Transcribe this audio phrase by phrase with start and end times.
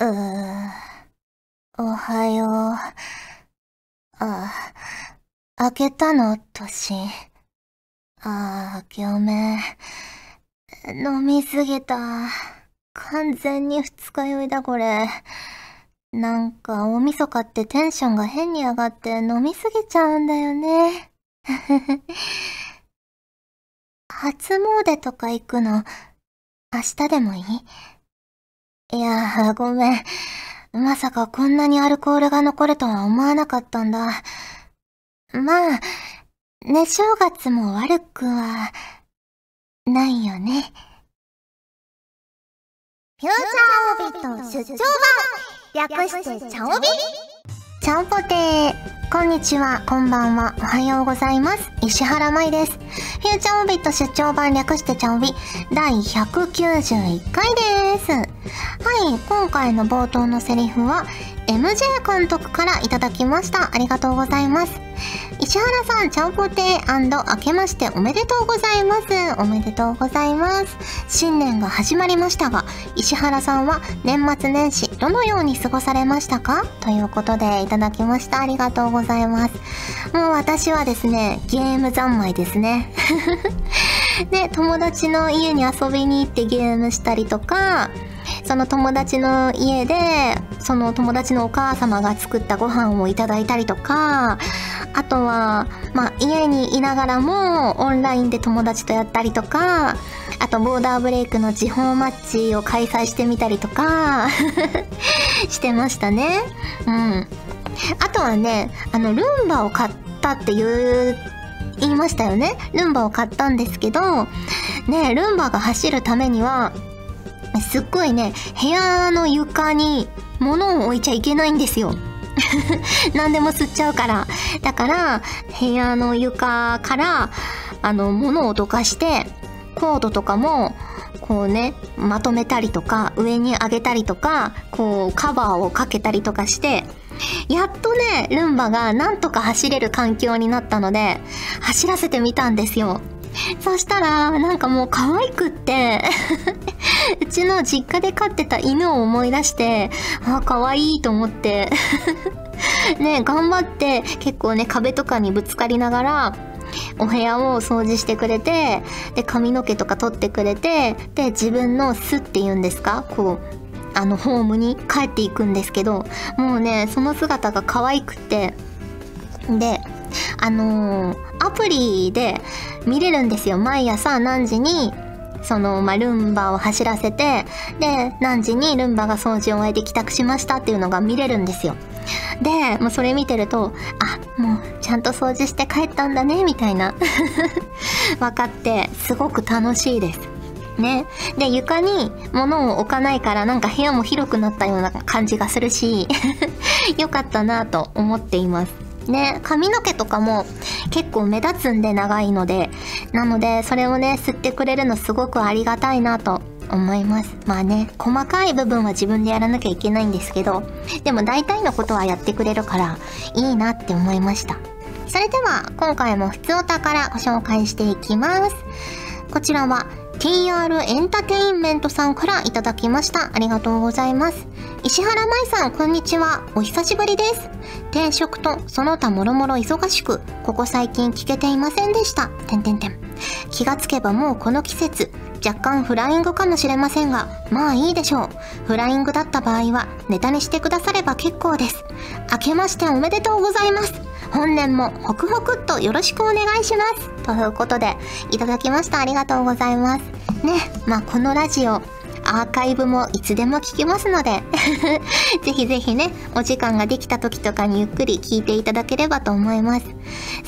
[0.00, 0.06] うー、
[1.76, 2.48] おはよう。
[4.18, 4.50] あ、
[5.56, 6.94] 開けたの、年。
[8.22, 9.58] あー、ごめん。
[10.88, 11.98] 飲みすぎた。
[12.94, 15.06] 完全に二日酔いだ、これ。
[16.12, 21.12] なんか、大晦日ってテンションが変に上がって飲みすぎちゃうんだよね。
[24.08, 25.84] 初詣とか行くの、
[26.72, 27.44] 明日でもいい？
[28.92, 30.04] いやー、ごめん。
[30.72, 34.22] まさかこんなにアルコールが残るとは思わなかったんだ。
[35.32, 35.80] まあ、
[36.64, 38.72] ね正月も悪くは、
[39.86, 40.72] ないよね。
[43.20, 44.78] フューチャーオビット出張
[45.74, 46.86] 版略してチャオビ
[47.82, 48.99] ちゃんぽてー。
[49.12, 51.72] こんにちは、こんばんは、おはようございます。
[51.82, 52.72] 石原舞です。
[52.74, 55.34] フューチャーオビット出張版略してちゃおび、
[55.74, 58.12] 第191回です。
[58.12, 58.24] は
[59.12, 61.06] い、今回の冒頭のセリフは、
[61.50, 63.74] MJ 監督からいただきました。
[63.74, 64.80] ありがとうございます。
[65.40, 69.06] 石原さん、ちゃんぽてー明けましておめでとうございます。
[69.40, 70.76] おめでとうございます。
[71.08, 76.64] 新年が始まりましたが、石原さんは年末年始どのように過ごされましたか？
[76.80, 78.42] ということでいただきました。
[78.42, 79.54] ありがとうございます。
[80.14, 82.92] もう私はですね、ゲーム三昧ですね。
[84.30, 87.90] で、友達の家に遊びに行ってゲームしたりとか、
[88.44, 89.94] その友達の家で、
[90.58, 94.38] その友達のお母様が作ったご飯をいただいたりとか、
[94.92, 99.96] あとは、まあ、家にいながらもオンラインで友達とやったりとか、
[100.38, 104.28] あとボーダーブレイクの時報マッチを開催してみたりとか
[105.48, 106.40] してましたね。
[106.86, 107.28] うん。
[107.98, 111.16] あとはね、あの、ルンバを買ったっていう
[111.78, 112.56] 言いましたよね。
[112.72, 114.26] ルンバを買ったんですけど、
[114.86, 116.72] ね、ルンバが走るためには、
[117.58, 121.94] すっごいね、部屋の床に物を置いちゃいけないんですよ。
[123.14, 124.26] 何でも吸っちゃうから。
[124.62, 125.22] だから、
[125.58, 127.30] 部屋の床から、
[127.82, 129.26] あの、物をどかして、
[129.74, 130.74] コードとかも、
[131.20, 136.84] こうね、まとめたりとか、上に上げたりとか、こう、カバーをかけたりとかして、
[137.48, 141.20] やっとね、ルンバがなんとか走れる環境になったので、
[141.60, 143.00] 走らせてみたんですよ。
[143.60, 146.02] そしたら、なんかもう可愛くって
[147.20, 149.90] うちの実家で飼ってた犬を思い出して、
[150.26, 151.70] あ、可愛いと思って。
[152.98, 156.36] ね、頑張って結構ね、壁とかにぶつかりながら、
[156.98, 158.82] お部屋を掃除してくれて、
[159.14, 163.04] で、髪の毛とか取ってくれて、で、自分の巣って言うんですか？
[163.16, 166.06] こう、あの、ホームに帰っていくんですけど、
[166.36, 168.54] もうね、その姿が可愛くて、
[169.48, 169.80] で、
[170.38, 172.40] あのー、アプリで
[172.86, 173.58] 見れるんですよ。
[173.58, 174.92] 毎朝何時に
[175.42, 177.44] その、まあ、ルンバを走らせて、
[177.78, 181.76] で、何時にルンバが掃除を終えて帰宅しましたっていうのが見れるんですよ。
[182.42, 186.94] で、もうそれ見てると、あ、もうちゃんと掃除して帰ったんだね、みたいな。
[188.18, 190.40] 分かって、すごく楽しいです。
[190.78, 191.06] ね。
[191.38, 196.08] で、床に物を置かないからなんか部屋も広くなったような感じがするし、
[196.98, 198.79] よかったなと思っています。
[199.06, 200.44] ね、髪の毛とかも
[200.90, 202.70] 結構目立つんで長いので、
[203.12, 207.36] なのでそれをね、吸ってくれるのすごくありがたいなと思います。
[207.46, 210.62] まあね、細かい部分は自分でやらなきゃいけないんですけど、
[211.04, 212.98] でも大体のことはやってくれるから
[213.34, 214.56] いいなって思いました。
[215.06, 218.56] それでは今回も普通お宝ご紹介していきます。
[219.32, 219.86] こちらは
[220.20, 223.30] TR エンタテインメントさんからいただきました。
[223.32, 224.46] ありがとうございます。
[224.84, 226.42] 石原舞さん、こんにちは。
[226.54, 227.48] お久しぶりです。
[227.90, 232.28] 転職とその他もろもろ忙しく、ここ最近聞けていませんでした。
[232.48, 232.98] てんてんてん。
[233.50, 235.10] 気がつけばもうこの季節、
[235.42, 238.28] 若干フライングかもしれませんが、まあいいでしょう。
[238.66, 241.82] フライングだった場合は、ネタにしてくだされば結構です。
[242.30, 244.09] 明けましておめでとうございます。
[244.32, 247.10] 本年もホクホクっとよろしくお願いします。
[247.24, 247.96] ということで、
[248.30, 249.00] いただきました。
[249.00, 250.02] ありがとうございます。
[250.44, 250.54] ね、
[250.86, 251.82] まあこのラジオ、
[252.30, 254.42] アーカイブもいつでも聞けますので
[255.42, 259.86] ぜひぜひね、お時間ができた時とかにゆっくり聞いていただければと思います。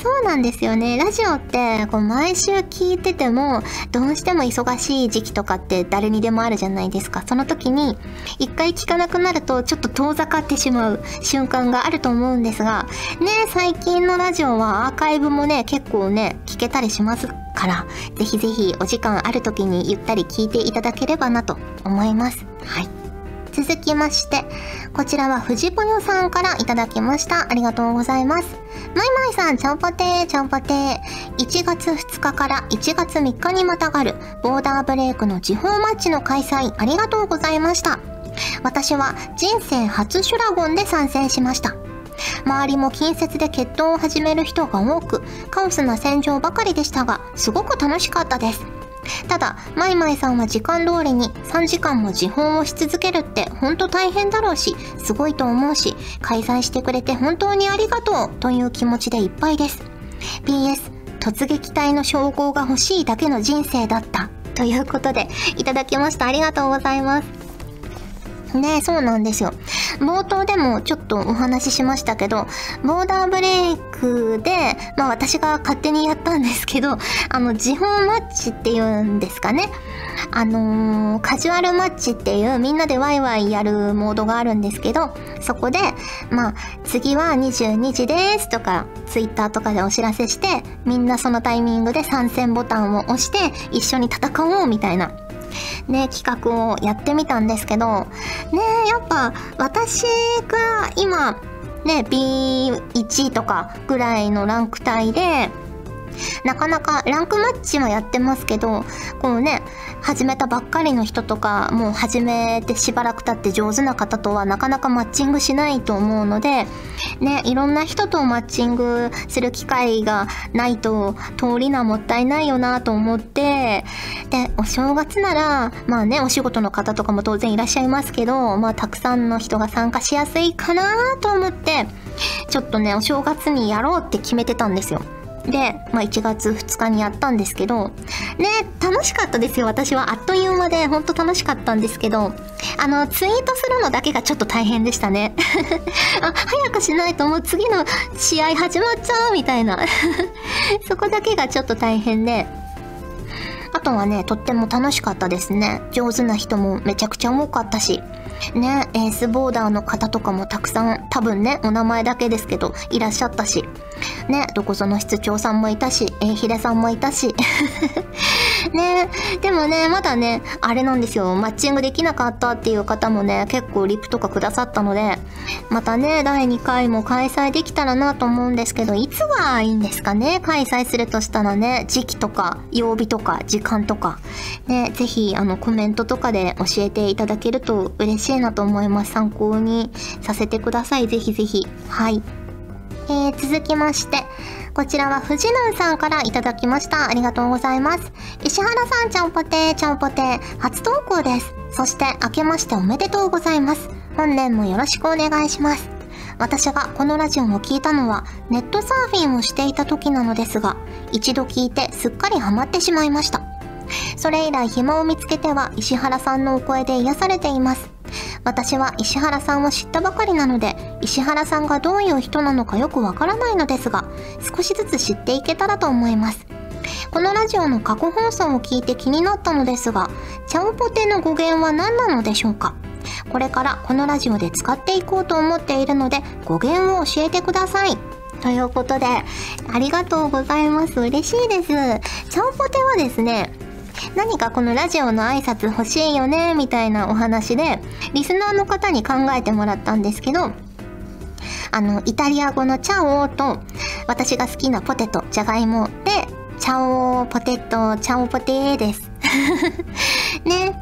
[0.01, 0.97] そうなんですよね。
[0.97, 3.61] ラジオって、こう毎週聞いてても、
[3.91, 7.23] どうしても忙しい時期とかって誰にでもあるじゃないですか。
[7.25, 7.97] その時に、
[8.39, 12.85] 一回聞かなくなると、ちょっと遠ざかってしまう瞬間があると思うんですが、
[13.19, 17.85] ね、最近のラジオはアーカイブもね、結構ね、聞けたりしますから
[18.15, 22.45] ぜひぜひお時間ある時にゆったり聞いていただければなと思います。
[22.65, 23.03] はい。
[23.53, 24.45] 続きまして、
[24.93, 27.51] こちらは藤ぽよさんからいただきました。
[27.51, 28.47] ありがとうございます。
[28.95, 30.97] まいまいさん、ちゃんぽてー、ちゃんぽてー。
[31.37, 37.99] 1月2日から1月3日にまたがる、ボーダーブレイクの地方マッチの開催、ありがとうございました。
[38.63, 41.75] 私は人生初シュラゴンで参戦しました。
[42.45, 48.65] 周りも近接で決闘を始める人が多く、カオスな戦場ばかりでしたが、すごく楽しかったです。
[49.27, 59.83] ただ、マイマイさんは時間通りに3時間も時報をし続けるって本当大変だろうし、すごいと思うし、開催してくれて本当にありがとうという気持ちでいっぱいです。
[60.45, 64.29] PS、突撃隊の称号が欲しいだけの人生だった。
[64.55, 65.27] ということで、
[65.57, 66.27] いただきました。
[66.27, 67.42] ありがとうございます。
[68.57, 69.53] ね、そうなんですよ。
[69.99, 72.47] 冒頭でもちょっとお話ししましたけど、
[72.83, 76.97] ボーダーブレイクで、まあ私が勝手にやったんですけど、
[77.29, 79.69] あの、時報マッチっていうんですかね。
[80.31, 85.79] あのー、カジュアルマッチっていうみんなでワイワイやるモードがあるんですけど、そこで、
[86.29, 86.53] まあ、
[86.83, 93.37] 次は22時ですとか、ツイッターとかでお知らせして、みんなそのタイミングで参戦ボタンを押して、
[93.71, 95.11] 一緒に戦おうみたいな。
[95.87, 98.07] ね、企画をやってみたんですけど、
[98.51, 100.03] ね、やっぱ私
[100.47, 101.39] が今、
[101.85, 105.49] ね、B1 とかぐらいのランク帯で、
[106.45, 108.85] なかなかランクマッチもやってますけど、
[109.21, 109.61] こうね、
[110.03, 116.65] 始めたばっかりの人とかもう始めてしばらく経って上手な方とはなかなかマッチングしないと思うので
[117.21, 123.85] ねいろんな人とマッチングする機会がないと通りなもったいないよなと思って
[124.29, 131.85] でお正月ならまあねお仕事の方とかも当然いらっしゃいますけどまあたくさんの人が参加しやすいかなと思って
[132.49, 135.01] ちょっとねお正月にやろうって決めてたんですよ。
[135.45, 137.89] で、まあ、1月2日にやったんですけど、
[138.37, 139.65] ね、楽しかったですよ。
[139.65, 142.33] 私はあっという間で、ほんと楽しかったんですけど、
[142.77, 145.33] あの、ツイートするのだけがちょっと大変でしたね。
[146.21, 147.85] あ、早くしないともう次の
[148.17, 149.79] 試合始まっちゃうみたいな。
[150.87, 152.47] そこだけがちょっと大変で、
[153.73, 155.81] あとはね、とっても楽しかったですね。
[155.91, 158.01] 上手な人もめちゃくちゃ多かったし。
[158.55, 163.65] ね、エースボーダーの方とかもたくさん、多分ね、お名前だけですけど、いらっしゃったし、
[164.27, 167.35] ね、どこその室長さんもいたし、えひ、ヒさんもいたし、
[168.73, 169.09] ね、
[169.41, 175.17] でもね、まだね、あれなんですよ、マッチングできなかったっていう方もね、結構リプとかくださったので、
[175.73, 180.39] またね、第2回も開催できたらなと思うんですけど、いつがいいんですかね？
[180.39, 184.19] 開催するとしたらね、時期とか、曜日とか、時間とか。
[184.67, 189.13] ね、ぜひ、あの、コメントとかで教えていただけると嬉しいなと思います。
[189.13, 189.89] 参考に
[190.21, 191.07] させてください。
[191.07, 191.67] ぜひぜひ。
[191.89, 192.21] はい。
[193.09, 194.23] えー、続きまして、
[194.75, 197.09] こちらは藤南さんからいただきました。
[197.09, 198.13] ありがとうございます。
[198.43, 201.62] 石原さん、ちゃんぽてー、ちゃんぽてー、初投稿です。
[201.73, 203.89] そして明けましておめでとうございます。
[204.15, 205.89] 本年もよろしくお願いします。
[206.37, 210.77] 私がこのラジオを聴いたのはネットサーフィンをしていた時なのですが、
[211.11, 213.41] 一度聞いてすっかりハマってしまいました。
[214.17, 217.89] それ以来暇を見つけては石原さんのお声で癒されています。
[218.43, 224.05] 私は石原さんを知ったばかりなので、石原さんがどういう人なのかよくわからないのですが、
[224.55, 226.45] 少しずつ知っていけたらと思います。
[227.11, 230.09] このラジオの過去放送を聞いて気になったのですが、
[230.47, 232.75] チャオポテの語源は何なのでしょうか？
[233.29, 237.97] これからこのラジオで使っていこうと思っているので、語源を教えてください。
[238.41, 240.99] ということで、ありがとうございます。
[240.99, 241.67] 嬉しいです。
[241.67, 243.53] チャオポテはですね、
[244.15, 247.79] 何かこのラジオの挨拶欲しいよね、みたいなお話で、
[248.13, 250.51] リスナーの方に考えてもらったんですけど、
[251.71, 253.59] あの、イタリア語のチャオと、
[254.07, 256.27] 私が好きなポテト、じゃがいもで、
[256.63, 259.11] チャオポテト、チャオポテーです。
[260.47, 260.73] ね。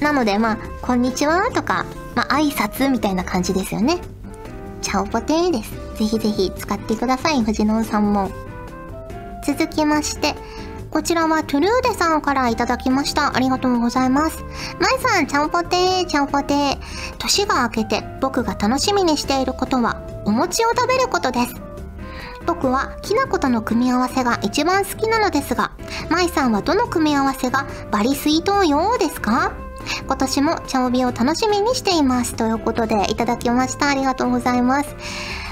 [0.00, 4.00] なので、まあ、こんにちはとか、まあ、挨拶みたいな感じですよね。
[4.82, 5.70] チャオポテーです。
[5.98, 8.30] ぜひぜひ使ってください、藤野さんも。
[9.46, 10.34] 続きまして、
[10.90, 13.34] こちらはトゥルーデさんからいただきました。
[13.34, 14.44] ありがとうございます。
[14.78, 16.78] まいさん、ちゃんぽてー、ちゃんぽてー。
[17.16, 21.67] 年が明けて僕が楽しみにしていることは、お餅を食べることです。
[22.48, 25.70] 僕はきな粉との組み合わせが一番好きなのですが、
[26.08, 29.52] 舞さんはどの組み合わせがバリスイート用ですか？
[30.06, 32.34] 今年も茶帯を楽しみにしています。
[32.34, 33.88] ということで、いただきました。
[33.88, 34.96] ありがとうございます。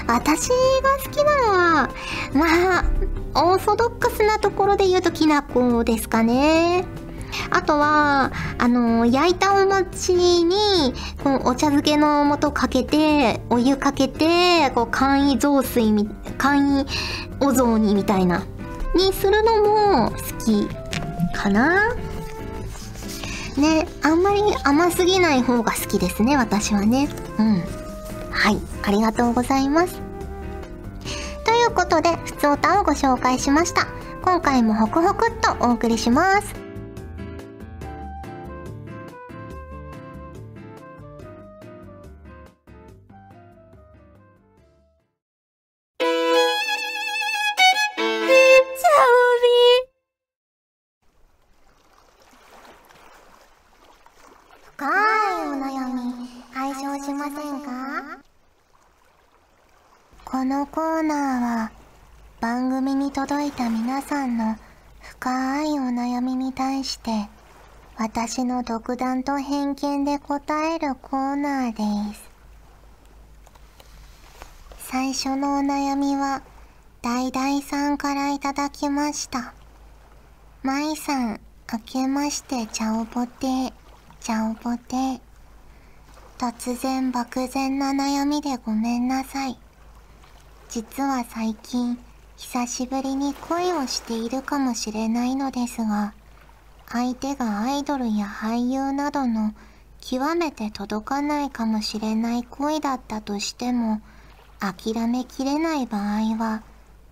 [0.07, 0.55] 私が
[1.03, 1.89] 好きなのは、
[2.33, 2.83] まあ、
[3.35, 6.83] オーソドックスなところで言うときな粉ですかね。
[7.49, 10.93] あとは、あのー、焼いたお餅に、
[11.23, 16.85] このお茶漬けの素かけて、お湯かけて、こう、簡易雑炊み、簡易
[17.39, 18.43] お雑煮みたいな、
[18.95, 20.67] にするのも好き
[21.35, 21.95] かな
[23.57, 27.09] ね、あんまり甘すぎない方が好きですね、私はね。
[27.39, 27.63] うん。
[28.31, 29.99] はい、ありがとうございます。
[31.43, 33.87] ということで、ふつおたをご紹介しました。
[34.23, 36.66] 今回もホクホクっとお送りします。
[60.77, 61.71] コーナーは
[62.39, 64.57] 番組に届いた皆さんの
[65.01, 67.29] 深いお悩みに対して
[67.97, 72.29] 私の独断と偏見で答えるコーナーです。
[74.77, 76.43] 最初のお悩みは
[77.01, 79.55] だいだいさんからいただきました。
[80.61, 81.39] まいさん
[81.73, 83.73] 明けましてちゃおぽて
[84.19, 85.19] ちゃおぽて。
[86.37, 89.57] 突然漠然な悩みでごめんなさい。
[90.69, 91.97] 実は最近
[92.35, 96.13] 久しぶりに恋をしているかもしれないのですが
[96.89, 99.53] 相手がアイドルや俳優などの
[100.01, 104.01] 極めて届かないかもしれない恋だったとしても
[104.59, 106.63] 諦めきれない場合は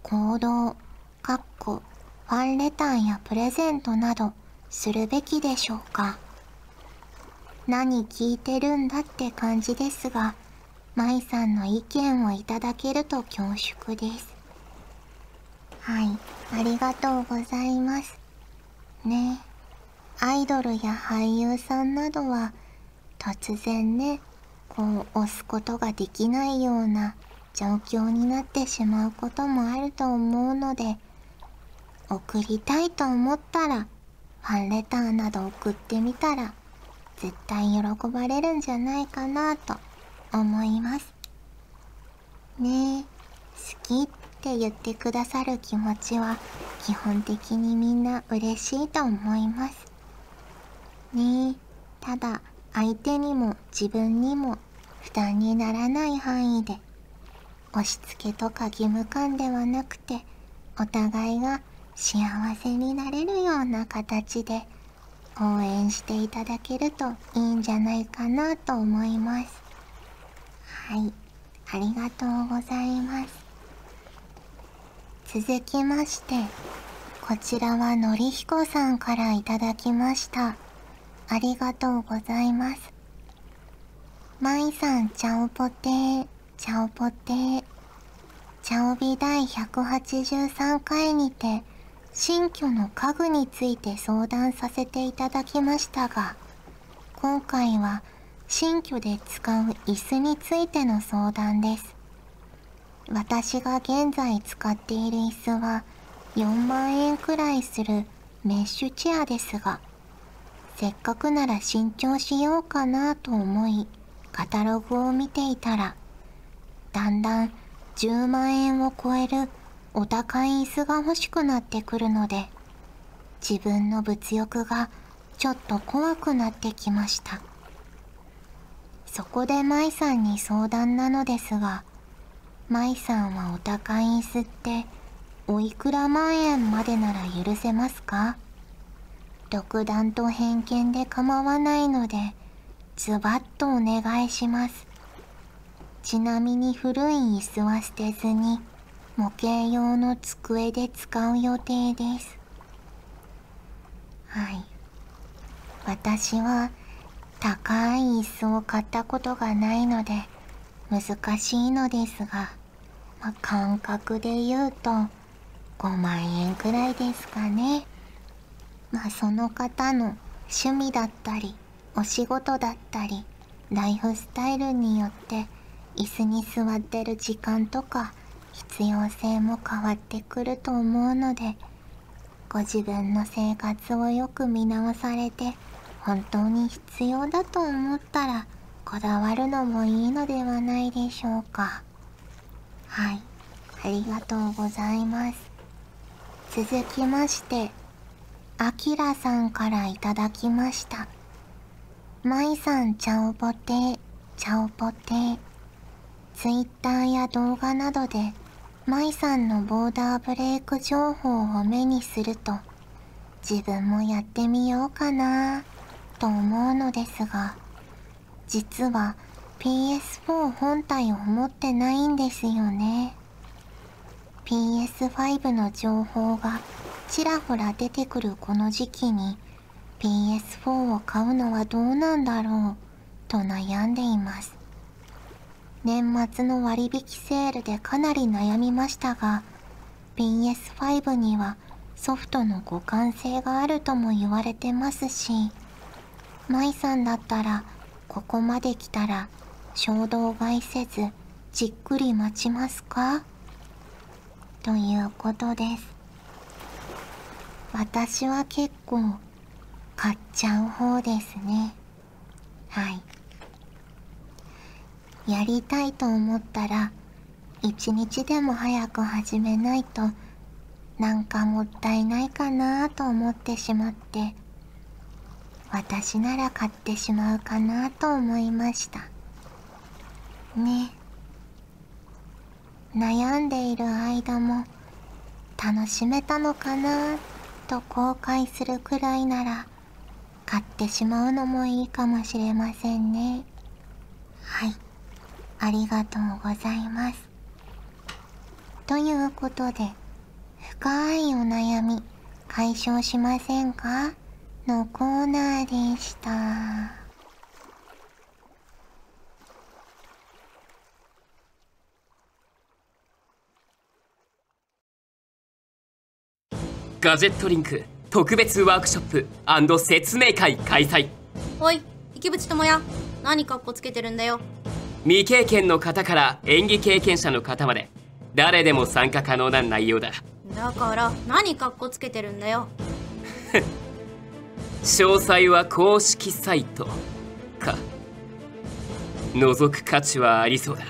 [0.04, 0.76] 行動
[1.22, 1.82] かっこ
[2.28, 4.34] ファンレターやプレゼントなど
[4.70, 6.18] するべきでしょうか。
[7.68, 10.36] 何聞いてるんだって感じですが
[10.96, 14.34] 舞さんの意見をいただけると恐縮です。
[15.82, 16.18] はい。
[16.58, 18.18] ありがとうございます。
[19.04, 19.40] ね。
[20.22, 22.54] アイドルや俳優さんなどは
[23.20, 24.22] 突然ね
[24.70, 27.16] こう押すことができないような
[27.54, 30.98] 状況になってしまうこともあると思うので
[32.10, 33.88] 送りたいと思ったら
[34.42, 36.54] ファンレターなど送ってみたら
[37.18, 39.76] 絶対喜ばれるんじゃないかなと
[40.40, 41.14] 思います。
[42.60, 43.08] ねえ好
[43.84, 44.08] きっ
[44.42, 46.38] て言ってくださる気持ちは
[46.84, 49.86] 基本的にみんな嬉しいと思います。
[51.14, 51.56] ねえ
[52.02, 52.42] ただ
[52.74, 54.58] 相手にも自分にも
[55.02, 56.78] 負担にならない範囲で
[57.72, 60.26] 押し付けとか義務感ではなくて
[60.80, 61.62] お互いが
[61.96, 62.20] 幸
[62.62, 64.64] せになれるような形で
[65.40, 69.65] 応援していただけるといいんじゃないかなと思います。
[70.88, 71.12] はい。
[71.72, 73.46] ありがとうございます。
[75.40, 76.36] 続きまして
[77.28, 80.56] こちらはのりひこさんからいただきました。
[81.28, 82.94] ありがとうございます。
[84.40, 87.64] まいさんちゃおぽてーちゃおぽてー。
[88.62, 91.64] ちゃおび第183回にて
[92.14, 96.36] 新居の家具について相談させていただきましたが
[97.16, 98.04] 今回は
[98.48, 101.96] 新居で使う椅子についての相談です。
[103.10, 105.84] 私が現在使っている椅子は
[106.36, 108.06] 4万円くらいする
[108.44, 109.80] メッシュチェアですが
[110.76, 113.88] せっかくなら新調しようかなと思い
[114.32, 115.96] カタログを見ていたら
[116.94, 117.52] だんだん
[117.96, 119.50] 10万円を超える
[119.94, 122.48] お高い椅子が欲しくなってくるので
[123.48, 124.90] 自分の物欲が
[125.38, 127.42] ちょっと怖くなってきました。
[129.16, 131.86] そこで舞さんに相談なのですが
[132.68, 134.86] 舞さんはお高い椅子って
[135.48, 138.36] おいくら万円までなら許せますか？
[139.50, 142.18] 独断と偏見で構わないので
[142.98, 144.86] ズバッとお願いします。
[146.04, 148.60] ちなみに古い椅子は捨てずに
[149.16, 152.38] 模型用の机で使う予定です。
[154.28, 154.66] はい。
[155.86, 156.70] 私は
[157.46, 160.14] 高い椅子を買ったことがないので
[160.90, 162.50] 難しいのですが、
[163.22, 164.90] まあ、感覚で言うと
[165.78, 167.86] 5万円くらいですかね。
[168.92, 170.18] まあその方の
[170.50, 171.54] 趣味だったり
[171.96, 173.24] お仕事だったり
[173.72, 175.46] ライフスタイルによって
[175.98, 178.16] 椅子に座ってる時間とか
[178.54, 181.56] 必要性も変わってくると思うので
[182.50, 185.54] ご自分の生活をよく見直されて
[186.06, 188.46] 本当に必要だと思ったら
[188.86, 191.82] こだわるのもいいのではないでしょうか。
[192.88, 193.22] はい。
[193.84, 195.52] ありがとうございます。
[196.52, 197.72] 続きまして
[198.60, 201.08] あきらさんからいただきました。
[202.24, 204.00] まいさんちゃおぽて
[204.38, 205.40] ちゃおぽて
[206.36, 208.34] ツイッターや動画などで
[208.86, 212.54] まいさんのボーダーブレイク情報を目にすると
[213.48, 215.64] 自分もやってみようかな。
[216.20, 217.56] と思うのですが
[218.48, 219.16] 実は
[219.60, 223.16] PS4 本体を持ってないんですよね。
[224.46, 226.60] PS5 の情報が
[227.10, 229.38] ちらほら出てくるこの時期に
[230.00, 232.76] PS4 を買うのはどうなんだろう
[233.28, 234.56] と悩んでいます。
[235.84, 239.44] 年末の割引セールでかなり悩みましたが
[240.16, 241.58] PS5 には
[241.96, 245.52] ソフトの互換性があるとも言われてますし
[246.48, 247.64] 舞さんだったら
[248.08, 249.28] ここまで来たら
[249.74, 251.08] 衝動買いせず
[251.52, 253.24] じっくり待ちますか？
[254.64, 255.96] ということです。
[257.74, 259.16] 私は結構
[259.96, 261.74] 買っちゃう方ですね。
[262.70, 263.02] はい。
[265.32, 266.92] やりたいと思ったら
[267.64, 270.04] 一日でも早く始めないと
[271.00, 274.36] なんかもったいないかなと思ってしまって
[275.76, 279.00] 私なら買ってしまうかなと思いました。
[280.56, 280.90] ね。
[282.96, 284.64] 悩んでいる間も
[285.62, 287.18] 楽しめたのかな
[287.68, 289.68] と後悔するくらいなら
[290.46, 293.44] 買ってしまうのもいいかもしれませんね。
[294.44, 294.76] はい。
[295.60, 297.20] ありがとうございます。
[298.88, 299.92] ということで
[300.70, 302.02] 深いお悩み
[302.48, 304.14] 解消しませんか？
[304.68, 307.06] のコーナーでした。
[317.00, 321.10] ガジェットリンク特別ワークショップ説明会開催。
[321.60, 321.80] おい
[322.16, 322.82] 池淵智也
[323.24, 324.40] 何かっこつけてるんだよ。
[325.04, 327.90] 未経験の方から演技経験者の方まで
[328.34, 330.12] 誰でも参加可能な内容だ。
[330.56, 332.68] だから何かっこつけてるんだよ
[334.86, 336.86] 詳細は公式サイト
[337.60, 337.76] か。
[339.34, 340.84] 覗く価値はありそうだ。
[340.84, 340.88] 覗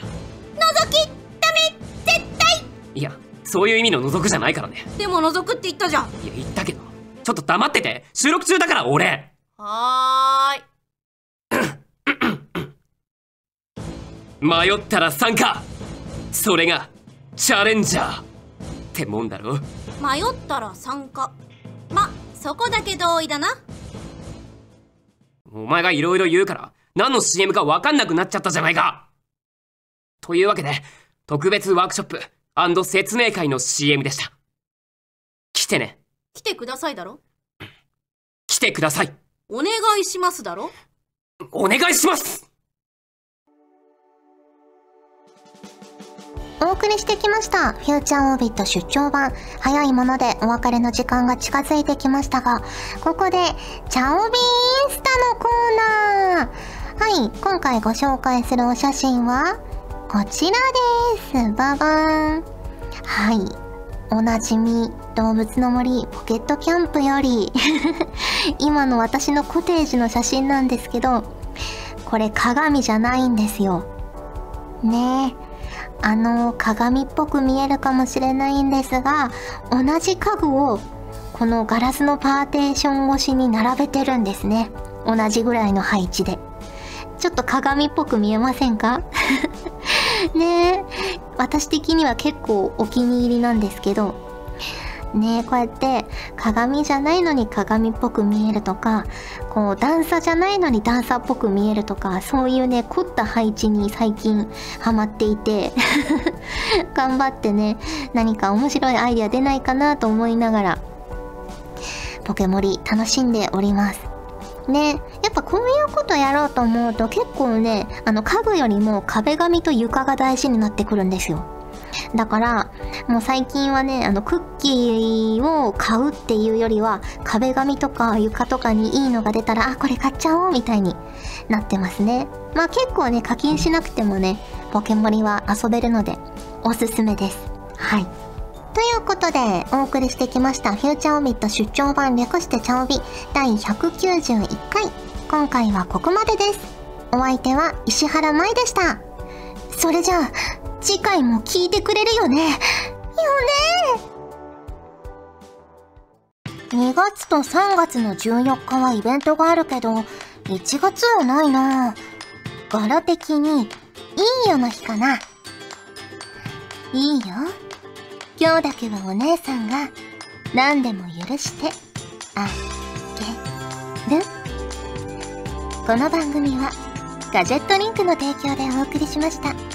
[0.89, 0.97] き
[1.39, 1.77] ダメ！
[2.05, 2.65] 絶対！
[2.93, 4.85] いやそういう意味の覗くじゃないからね。
[4.97, 6.09] でも覗くって言ったじゃん。
[6.23, 6.79] いや言ったけど。
[7.23, 8.03] ちょっと黙ってて。
[8.13, 9.31] 収録中だから俺。
[9.57, 11.65] はーい。
[14.45, 15.63] 迷ったら参加。
[16.33, 16.89] それが
[17.37, 18.23] チャレンジャーっ
[18.91, 19.53] てもんだろ。
[20.01, 21.31] 迷ったら参加。
[21.89, 23.47] まそこだけ同意だな
[25.55, 29.09] お前がいろいろ言うから何の CM か分かんなくなっちゃったじゃないか。
[30.19, 30.73] というわけで
[31.25, 34.33] 特別ワークショップ説明会の CM でした。
[35.53, 35.97] 来てね。
[36.33, 37.21] 来てくださいだろ？
[38.47, 39.13] 来てください。
[39.47, 39.67] お願
[39.99, 40.71] いしますだろ？
[41.51, 42.44] お願いします
[46.65, 47.73] お送りしてきました。
[47.73, 49.31] フューチャーオービット出張版。
[49.59, 52.61] 早いものでお別れの時間が近づいてきましたが
[53.03, 53.37] ここで
[53.89, 57.21] チャオビーンスタのコーナー。
[57.21, 59.59] はい今回ご紹介するお写真は
[60.09, 60.51] こちら
[61.11, 61.53] です。
[61.53, 62.43] ババーン。
[63.03, 63.65] はい。
[64.09, 67.51] おなじみ動物の森ポケットキャンプより
[68.57, 71.23] 今の私のコテージの写真なんですけど
[72.05, 73.83] これ鏡じゃないんですよ。
[74.81, 75.35] ね。
[75.39, 75.44] え
[76.01, 79.31] あの鏡っぽく見えるかもしれないんですが
[79.71, 80.79] 同じ家具を
[81.33, 84.69] このガラスのパーテーション越しに並べてるんですね。
[85.05, 86.39] 同じぐらいの配置で。
[87.19, 89.01] ちょっと鏡っぽく見えませんか？
[90.33, 90.83] ねえ。
[91.37, 94.15] 私的には結構お気に入りなんですけど
[95.15, 99.05] ねこうやって鏡じゃないのに鏡っぽく見えるとか
[99.49, 104.47] こう段差じゃないのに段差っぽく見えるとかそういうね凝った配置に最近
[104.79, 105.71] ハマっていて
[106.93, 107.77] 頑張ってね
[108.13, 110.77] 何か面白いアイデア出ないかなと思いながら
[112.23, 114.15] ポケモリ楽しんでおります。
[114.67, 121.54] ねやっぱこういうことやろうと思うと結構ねあの家具よりも壁紙と床が大事になってくるんですよ。
[122.15, 122.71] だから、
[123.07, 130.95] もう最近はね、あの、クッキーを買うっていうよりは、壁紙とか床とかにいいのが出たら、あ、これ買っちゃおうみたいに
[131.49, 132.27] なってますね。
[132.53, 134.39] まあ結構ね、課金しなくてもね、
[134.71, 136.17] ポケモリは遊べるので、
[136.63, 137.37] おすすめです。
[137.77, 138.05] はい。
[138.73, 142.99] ということで、お送りしてきました、フューチャーオビット出張版略してチャオビ
[143.33, 144.91] 第191回。
[145.29, 146.59] 今回はここまでです。
[147.11, 148.99] お相手は石原舞でした。
[149.71, 150.31] それじゃあ、
[150.85, 152.59] 次回も聞いてくれるよねよね
[156.69, 159.95] 2月と3月の14日はイベントがあるけど、
[160.43, 161.95] 1月はないな
[162.69, 163.65] 柄的に、い
[164.45, 165.15] いよの日かな。
[165.15, 165.19] い
[166.93, 167.25] いよ。
[168.37, 169.89] 今日だけはお姉さんが、
[170.53, 171.69] 何でも許して、
[172.35, 172.47] あ
[174.07, 174.23] げる。
[175.87, 176.69] この番組は、
[177.33, 179.74] ガジェットリンクの提供でお送りしました。